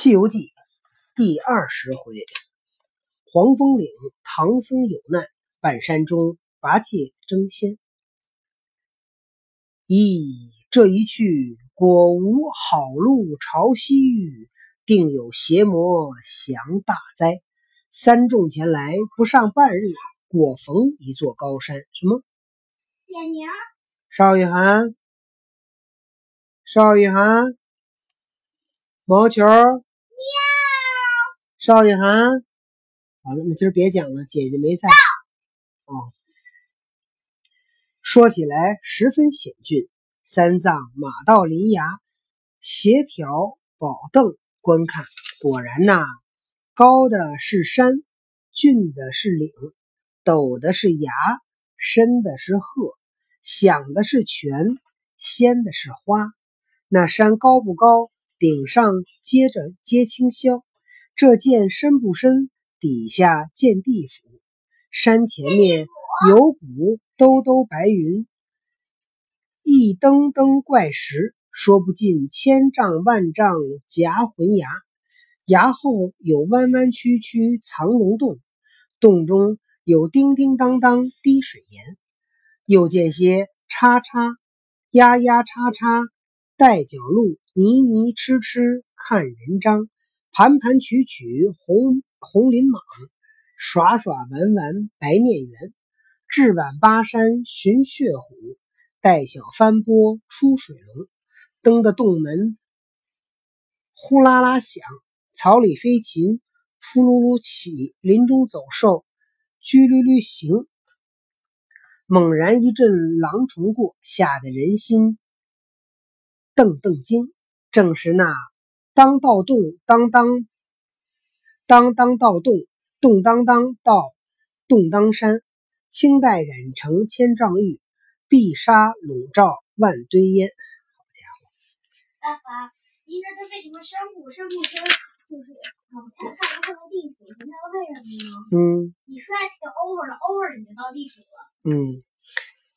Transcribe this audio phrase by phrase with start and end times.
[0.00, 0.38] 西游记》
[1.16, 2.14] 第二十回，
[3.24, 3.88] 黄风岭
[4.22, 5.26] 唐僧有难，
[5.58, 7.78] 半山中八戒争先。
[9.88, 14.48] 咦，这一去，果无好路朝西域，
[14.86, 16.12] 定有邪魔
[16.46, 17.42] 降大灾。
[17.90, 19.82] 三众前来，不上半日，
[20.28, 21.76] 果逢一座高山。
[21.76, 22.22] 什么？
[23.04, 23.48] 点名。
[24.10, 24.94] 邵雨涵，
[26.64, 27.58] 邵雨涵。
[29.04, 29.87] 毛球，喵！
[31.60, 32.44] 邵雨涵，
[33.24, 34.88] 好了，那今儿别讲了，姐姐没在。
[35.86, 36.12] 哦，
[38.00, 39.88] 说起来十分险峻。
[40.24, 41.82] 三藏马到临崖，
[42.60, 45.04] 斜挑宝凳观看，
[45.40, 46.04] 果然呐，
[46.74, 47.90] 高的是山，
[48.52, 49.50] 峻的是岭，
[50.22, 51.10] 陡的是崖，
[51.76, 52.96] 深的是壑，
[53.42, 54.78] 响的是泉，
[55.16, 56.28] 鲜的是花。
[56.86, 58.12] 那山高不高？
[58.38, 60.62] 顶上接着接清霄，
[61.18, 62.48] 这涧深不深？
[62.78, 64.28] 底下见地府。
[64.92, 65.88] 山前面
[66.28, 68.28] 有股兜兜白云，
[69.64, 73.56] 一登登怪石，说不尽千丈万丈
[73.88, 74.68] 夹魂崖。
[75.44, 78.38] 崖后有弯弯曲曲藏龙洞，
[79.00, 81.96] 洞中有叮叮当当滴水岩。
[82.64, 84.36] 又见些叉叉
[84.92, 86.04] 压压叉叉
[86.56, 87.38] 带脚路。
[87.54, 89.88] 泥泥痴痴看人张，
[90.40, 92.78] 盘盘曲曲红红鳞蟒，
[93.56, 95.74] 耍耍玩玩白面猿。
[96.28, 98.56] 至晚巴山寻血虎，
[99.00, 101.08] 带小翻波出水龙。
[101.60, 102.56] 登的洞门
[103.94, 104.84] 呼啦啦响，
[105.34, 106.40] 草里飞禽
[106.78, 109.04] 扑噜噜起，林中走兽
[109.60, 110.68] 啾噜噜行。
[112.06, 115.18] 猛然一阵狼虫过，吓得人心
[116.54, 117.34] 瞪瞪惊。
[117.72, 118.32] 正是那
[118.98, 120.26] 当道洞当当
[121.68, 122.66] 当当道洞
[123.00, 124.12] 洞当当到
[124.66, 125.40] 洞当山，
[125.88, 127.78] 清代染成千丈玉，
[128.26, 130.48] 碧沙笼罩万堆烟。
[130.48, 131.46] 好家伙！
[132.18, 132.74] 爸爸，
[133.06, 134.82] 您说他为什么山谷深不深？
[135.30, 135.54] 就是
[135.94, 138.50] 往下看看到地府，你知道为什么吗？
[138.50, 138.92] 嗯。
[139.06, 141.38] 你帅气就 over 了，over 你就到地府了。
[141.70, 142.02] 嗯。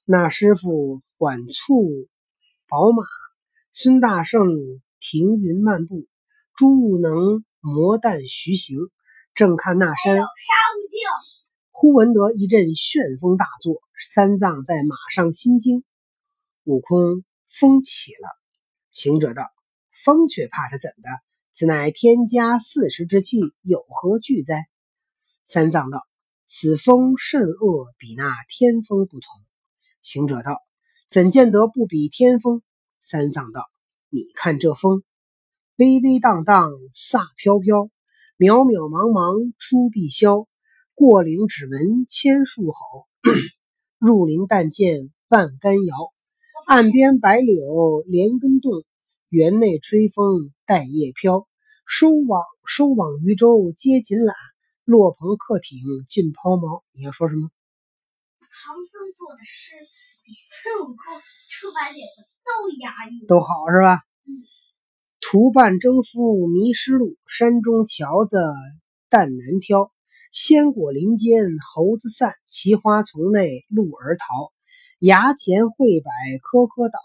[0.05, 2.07] 那师傅缓促
[2.67, 3.01] 宝马。
[3.73, 4.45] 孙大圣
[5.01, 6.05] 停云漫步，
[6.55, 8.77] 诸物能磨淡徐行。
[9.33, 10.99] 正看那山，沙悟净，
[11.71, 13.81] 忽闻得一阵旋风大作，
[14.13, 15.83] 三藏在马上心惊。
[16.65, 18.29] 悟空风起了，
[18.91, 19.49] 行者道
[20.03, 21.09] ：“风却怕他怎的？
[21.53, 24.67] 此乃天家四时之气，有何惧哉？”
[25.47, 26.05] 三藏道
[26.45, 29.21] ：“此风甚恶，比那天风不同。”
[30.03, 30.61] 行者道
[31.09, 32.61] ：“怎见得不比天风？”
[32.99, 33.70] 三藏道
[34.13, 35.03] ：“你看这风，
[35.77, 37.89] 微微荡荡，飒飘飘，
[38.37, 40.47] 渺渺茫茫出碧霄。
[40.93, 43.07] 过岭只闻千树吼，
[43.97, 45.95] 入林但见万竿摇。
[46.67, 48.83] 岸边白柳连根动，
[49.29, 51.47] 园内吹风带叶飘。
[51.85, 54.33] 收网收网渔舟皆紧缆，
[54.83, 55.79] 落蓬客艇
[56.09, 56.83] 尽抛锚。
[56.91, 57.49] 你要说什么？
[58.41, 59.75] 唐僧做的诗
[60.25, 60.97] 比孙悟空、
[61.49, 62.30] 猪八戒的。
[62.43, 64.01] 都押韵，都好是吧？
[64.27, 64.43] 嗯。
[65.19, 68.37] 途伴征夫迷失路，山中樵子
[69.09, 69.91] 担难挑。
[70.31, 71.43] 鲜果林间
[71.73, 74.25] 猴子散，奇花丛内鹿儿逃。
[74.99, 76.09] 崖前绘柏
[76.41, 76.99] 棵棵倒，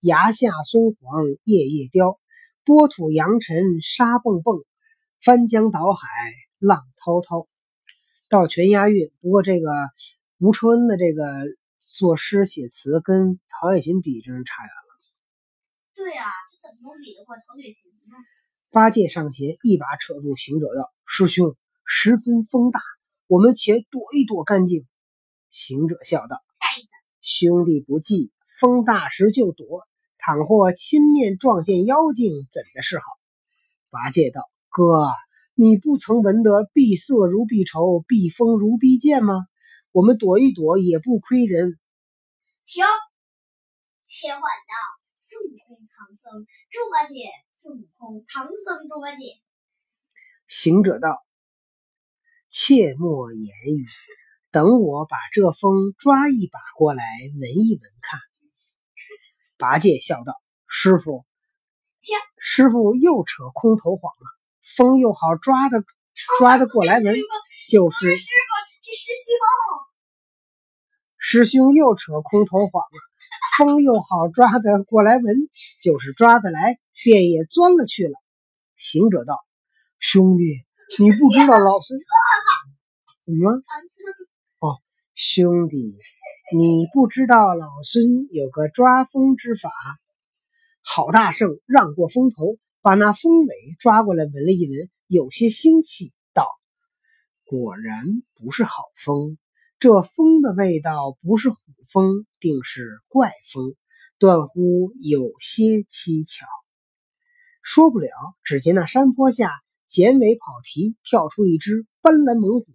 [0.00, 2.18] 崖下松黄叶叶凋。
[2.64, 4.62] 波土扬尘沙蹦蹦，
[5.20, 6.08] 翻江倒海
[6.58, 7.48] 浪滔滔。
[8.28, 9.70] 到全押韵，不过这个
[10.38, 11.24] 吴承恩的这个
[11.94, 14.81] 作诗写词跟曹雪芹比，真是差远了。
[16.02, 18.16] 对啊，这怎么能比得过曹雪芹呢？
[18.70, 21.54] 八戒上前一把扯住行者道：“师兄，
[21.86, 22.80] 十分风大，
[23.28, 24.84] 我们且躲一躲干净。”
[25.52, 26.42] 行者笑道
[27.22, 29.86] ：“兄弟不济，风大时就躲，
[30.18, 33.04] 倘或亲面撞见妖精，怎的是好？”
[33.90, 35.06] 八戒道：“哥，
[35.54, 39.46] 你不曾闻得碧色如碧绸，碧风如碧剑吗？
[39.92, 41.78] 我们躲一躲也不亏人。”
[42.66, 42.82] 停，
[44.04, 45.01] 切换道。
[45.32, 49.40] 孙悟空、唐僧、猪八戒，孙悟空、唐僧、猪八戒。
[50.46, 51.24] 行者道
[52.52, 53.86] ：“切莫言语，
[54.50, 57.02] 等我把这风抓一把过来，
[57.40, 58.20] 闻一闻看。”
[59.56, 60.34] 八戒笑道
[60.68, 61.24] ：“师傅，
[62.36, 64.26] 师傅又扯空头谎了。
[64.76, 65.82] 风又好抓的，
[66.38, 67.16] 抓的过来闻，
[67.70, 68.50] 就是师傅，
[68.84, 69.32] 这师兄，
[71.16, 72.98] 师兄又扯空头谎了。”
[73.58, 75.36] 风又好抓得过来闻，
[75.82, 78.12] 就是抓得来，便也钻了去了。
[78.76, 79.38] 行者道
[80.00, 80.44] ：“兄弟，
[80.98, 81.98] 你不知道老孙
[83.26, 83.62] 怎么了？
[84.60, 84.80] 哦，
[85.14, 85.76] 兄弟，
[86.56, 89.70] 你不知道老孙有个抓风之法。
[90.82, 96.46] 郝大圣让过风头，把那风尾抓过来闻了一闻，有些腥气，道
[97.44, 99.36] ：“果然不是好风。
[99.82, 101.56] 这风的味道不是虎
[101.92, 103.74] 风，定是怪风，
[104.20, 106.46] 断乎有些蹊跷。”
[107.64, 108.08] 说不了，
[108.44, 109.50] 只见那山坡下
[109.88, 112.66] 剪尾跑蹄，跳出一只斑斓猛虎，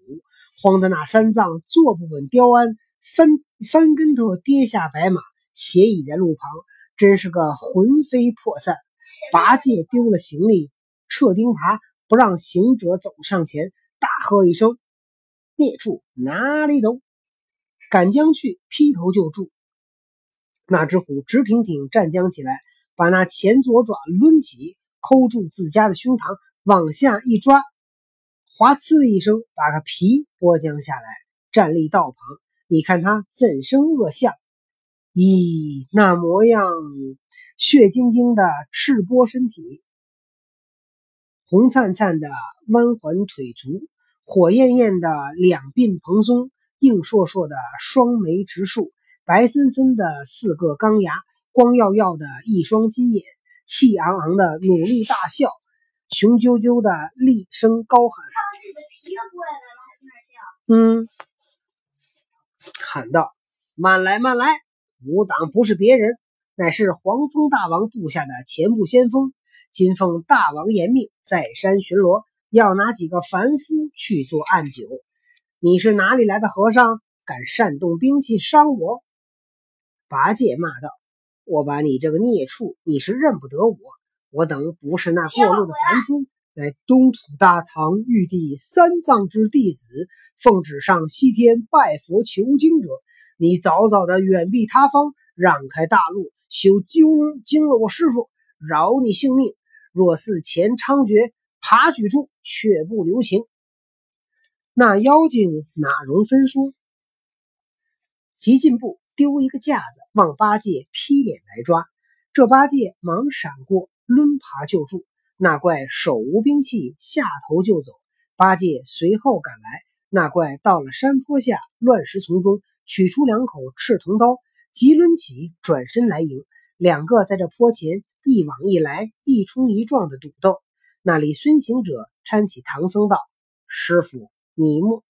[0.61, 2.75] 慌得那三藏坐不稳雕鞍，
[3.15, 3.29] 翻
[3.71, 5.21] 翻跟头跌下白马，
[5.53, 6.49] 斜倚在路旁。
[6.97, 8.75] 真是个魂飞魄散，
[9.31, 10.71] 八戒丢了行李，
[11.07, 14.77] 撤钉耙，不让行者走上前，大喝一声
[15.57, 16.99] ：“孽畜哪里走！”
[17.91, 19.49] 赶将去，劈头就住。
[20.67, 22.59] 那只虎直挺挺站将起来，
[22.95, 27.61] 把那前左爪抡起，抠住自家的胸膛，往下一抓，
[28.57, 31.03] 哗呲的一声，把个皮剥将下来，
[31.51, 32.17] 站立道旁。
[32.67, 34.33] 你看他怎生恶相？
[35.13, 36.69] 咦，那模样，
[37.57, 39.81] 血晶晶的赤膊身体，
[41.45, 42.27] 红灿灿的
[42.67, 43.87] 弯环腿足，
[44.29, 45.07] 火焰焰的
[45.37, 48.91] 两鬓蓬松，硬硕硕的双眉直竖，
[49.23, 51.13] 白森森的四个钢牙，
[51.53, 53.23] 光耀耀的一双金眼，
[53.65, 55.49] 气昂昂的努力大笑，
[56.09, 58.25] 雄赳赳的厉声高喊
[60.67, 61.07] ：“嗯，
[62.83, 63.33] 喊道
[63.79, 64.59] ：“慢来，慢来！”
[65.07, 66.19] 吾党不是别人，
[66.53, 69.31] 乃是黄蜂大王部下的前部先锋。
[69.71, 74.87] 今奉大王严命，在山巡逻，要拿几个凡夫去做暗酒。
[75.59, 79.03] 你是哪里来的和尚，敢擅动兵器伤我？
[80.07, 80.89] 八戒骂道
[81.43, 83.77] ：“我把你这个孽畜，你是认不得我。
[84.29, 90.07] 我等不是那过路的凡夫，乃东土大唐玉帝三藏之弟子，
[90.41, 92.87] 奉旨上西天拜佛求经者。”
[93.39, 97.05] 你早早的远避他方，让开大路，休惊
[97.45, 98.31] 惊了我师傅，
[98.67, 99.53] 饶你性命。
[99.91, 101.33] 若似前猖獗
[101.69, 103.43] 爬举处，却不留情。
[104.73, 106.71] 那妖精哪容分说？
[108.37, 111.85] 急进步，丢一个架子，望八戒劈脸来抓。
[112.31, 115.03] 这八戒忙闪过，抡爬就住。
[115.35, 117.91] 那怪手无兵器，下头就走。
[118.37, 122.61] 八戒随后赶来，那怪到了山坡下乱石丛中。
[122.85, 124.37] 取出两口赤铜刀，
[124.71, 126.45] 急抡起，转身来迎。
[126.77, 130.61] 两个在这坡前一往一来，一冲一撞的赌斗。
[131.07, 133.15] 那里孙行者搀起唐僧道
[133.65, 135.05] ：“师傅，你莫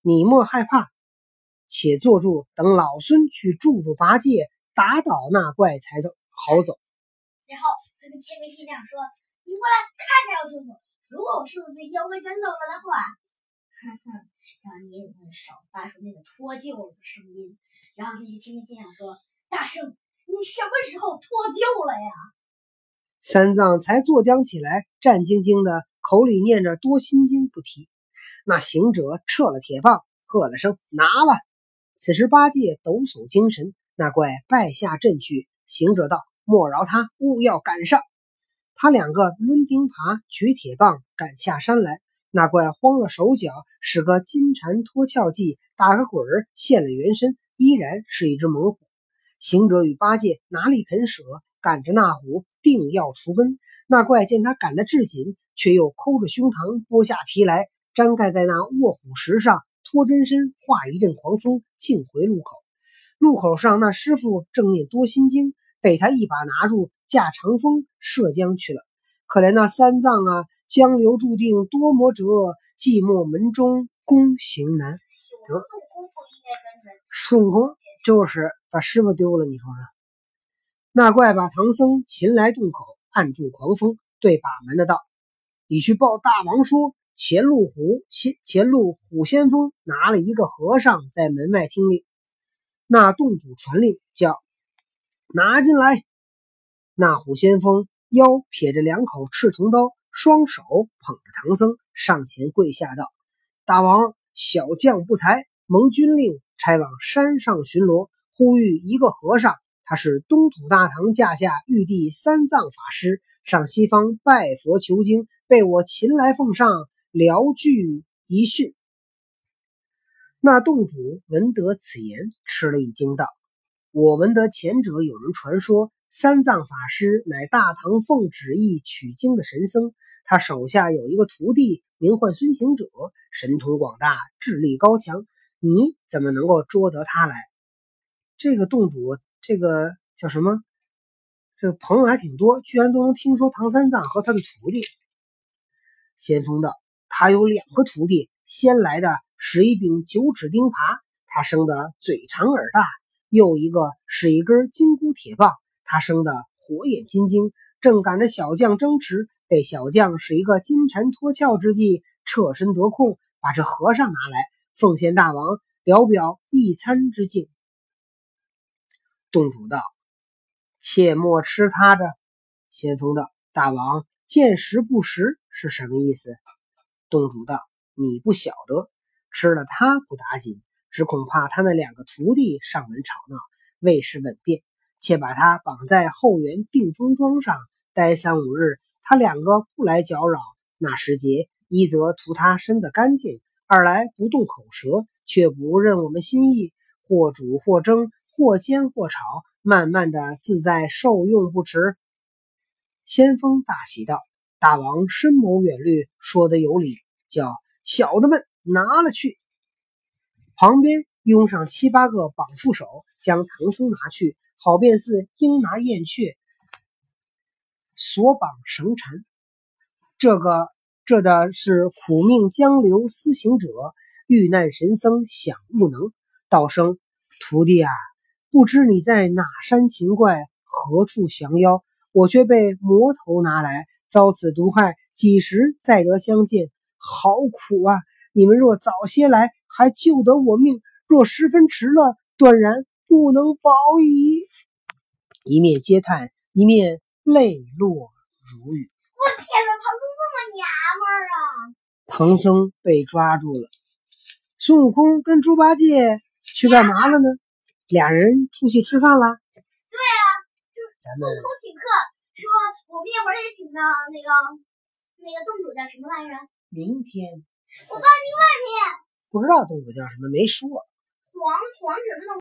[0.00, 0.94] 你莫害怕，
[1.66, 4.46] 且坐住，等老孙去助助八戒，
[4.78, 6.78] 打倒那怪才走好走。”
[7.50, 7.66] 然后
[7.98, 8.94] 他跟天兵天将说
[9.42, 10.70] ：“你过来看着，师傅。
[11.10, 12.94] 如果我师傅被妖怪卷走了的话，
[13.82, 14.30] 哼哼。”
[14.62, 15.02] 让你
[15.34, 17.58] 少发出那个脱臼的声音。
[17.96, 19.18] 然后那些天兵天将说
[19.50, 19.82] ：“大圣，
[20.30, 22.10] 你什么时候脱臼了呀？”
[23.28, 27.88] 三藏才坐僵起来，战兢兢的，口里念着多心经不提。
[28.44, 31.34] 那行者撤了铁棒，喝了声：“拿了！”
[31.98, 35.48] 此时八戒抖擞精神，那怪败下阵去。
[35.66, 38.00] 行者道：“莫饶他，勿要赶上。”
[38.76, 41.98] 他两个抡钉耙，举铁棒，赶下山来。
[42.30, 43.50] 那怪慌了手脚，
[43.80, 48.78] 使个金蝉脱壳计，打个滚儿现了原身，依然是一只猛虎。
[49.40, 51.24] 行者与八戒哪里肯舍，
[51.66, 53.58] 赶着那虎，定要除根。
[53.88, 62.52] 那怪见他赶得至紧，却又抠着胸膛剥下皮来，粘盖在那卧虎石上，脱真身，化一阵狂风，径回路口。
[63.18, 68.86] 路口上，那师傅正念多心经，被他一把拿住，驾长风射江去了。
[69.26, 70.44] 可怜那三藏啊！
[70.68, 72.22] 江流注定多磨折，
[72.78, 74.92] 寂寞门中功行难。
[74.92, 76.90] 得，孙悟空不应该跟着。
[77.10, 79.95] 孙悟空就是把师傅丢了，你说说。
[80.98, 85.02] 那怪把唐僧擒来洞口，按住狂风，对把门的道
[85.68, 92.02] ：“你去报大王说，前路虎先前路虎先锋拿了一个和尚在门外听令。
[92.86, 94.42] 那洞主传令，叫
[95.34, 96.02] 拿进来。
[96.94, 100.62] 那虎先锋腰撇着两口赤铜刀。”双手
[101.00, 103.12] 捧着唐僧上前跪下道
[103.66, 116.68] ：“大王，小将不才，蒙军令差往山上巡逻，呼吁一个和尚，他是东土大唐驾下玉帝三藏法师，上西方拜佛求经，被我擒来奉上，
[117.12, 118.74] 聊具一训。”
[120.40, 123.28] 那洞主闻得此言，吃了一惊，道
[123.90, 129.94] ：“我闻得前者有人传说，三藏法师乃大唐奉旨意取经的神僧。”
[130.28, 132.86] 他手下有一个徒弟，名唤孙行者，
[133.30, 135.24] 神通广大，智力高强。
[135.60, 137.34] 你怎么能够捉得他来？
[138.36, 139.16] 这个洞主，
[139.46, 140.60] 这个叫什么？
[141.60, 144.82] 这个朋友还挺多，居然都能听说唐三藏和他的徒弟。
[146.16, 146.74] 先锋道
[147.08, 150.72] ：“他有两个徒弟，先来的是一柄九齿钉耙，
[151.28, 152.80] 他生的嘴长耳大；
[153.28, 155.52] 又一个是一根金箍铁棒，
[155.84, 157.52] 他生的火眼金睛。
[157.80, 164.38] 正赶着小将争持，被小将使一个金蝉脱壳之计，侧身得空，把这和尚拿来，
[164.76, 167.48] 奉献大王聊表一餐之敬。”
[169.36, 169.82] 洞主道
[170.80, 172.06] ：“切莫吃他的。”
[172.72, 176.34] 先锋道：“大王见食不食是什么意思？”
[177.10, 177.60] 洞主道
[177.92, 178.88] ：“你不晓得，
[179.30, 183.36] 吃了他不打紧，只恐怕他那两个徒弟上门吵闹，
[183.78, 184.62] 未是稳便。
[184.98, 187.58] 且把他绑在后园定风庄上，
[187.92, 190.40] 待三五日，他两个不来搅扰，
[190.78, 196.72] 那时节，一则图他身子干净，二来不动口舌，却不认我们心意，
[197.06, 199.18] 或煮或蒸。”或煎或炒，
[199.62, 201.96] 慢慢的自在受用不迟。
[203.06, 204.20] 先锋大喜道
[204.60, 206.96] ：“大王深谋远虑，说的有理，
[207.28, 209.38] 叫小的们拿了去。”
[210.54, 212.86] 旁边拥上七八个绑缚手，
[213.22, 216.36] 将唐僧拿去，好便似鹰拿燕雀，
[217.94, 219.24] 锁绑绳缠。
[220.18, 220.68] 这个
[221.06, 223.68] 这的是苦命江流思行者，
[224.26, 226.12] 遇难神僧想悟能，
[226.50, 226.98] 道生
[227.40, 227.90] 徒弟啊。
[228.56, 231.84] 不知你在哪山情怪，何处降妖？
[232.10, 236.70] 我却被魔头拿来，遭此毒害，几时再得相见？
[236.96, 237.98] 好苦啊！
[238.32, 243.70] 你们若早些来，还救得我命；若十分迟了，断然不能保
[244.02, 244.48] 矣。
[245.44, 248.08] 一面嗟叹，一面泪落
[248.40, 248.90] 如雨。
[249.16, 250.66] 我天哪，唐僧这么娘
[251.02, 251.36] 们儿啊！
[252.06, 253.68] 唐僧被抓住了，
[254.56, 257.28] 孙悟空跟猪八戒去干嘛了呢？
[257.88, 259.38] 俩人出去吃饭了。
[259.54, 260.24] 对啊，
[260.74, 261.84] 就孙悟空请客，
[262.34, 262.42] 说
[262.90, 263.78] 我们一会儿也请上
[264.10, 264.28] 那个
[265.22, 266.34] 那个洞主叫什么来着？
[266.68, 267.30] 明天。
[267.30, 268.66] 我告诉你个问题。
[269.30, 270.66] 不知道洞主叫什么，没说。
[270.66, 272.34] 黄黄什么东西？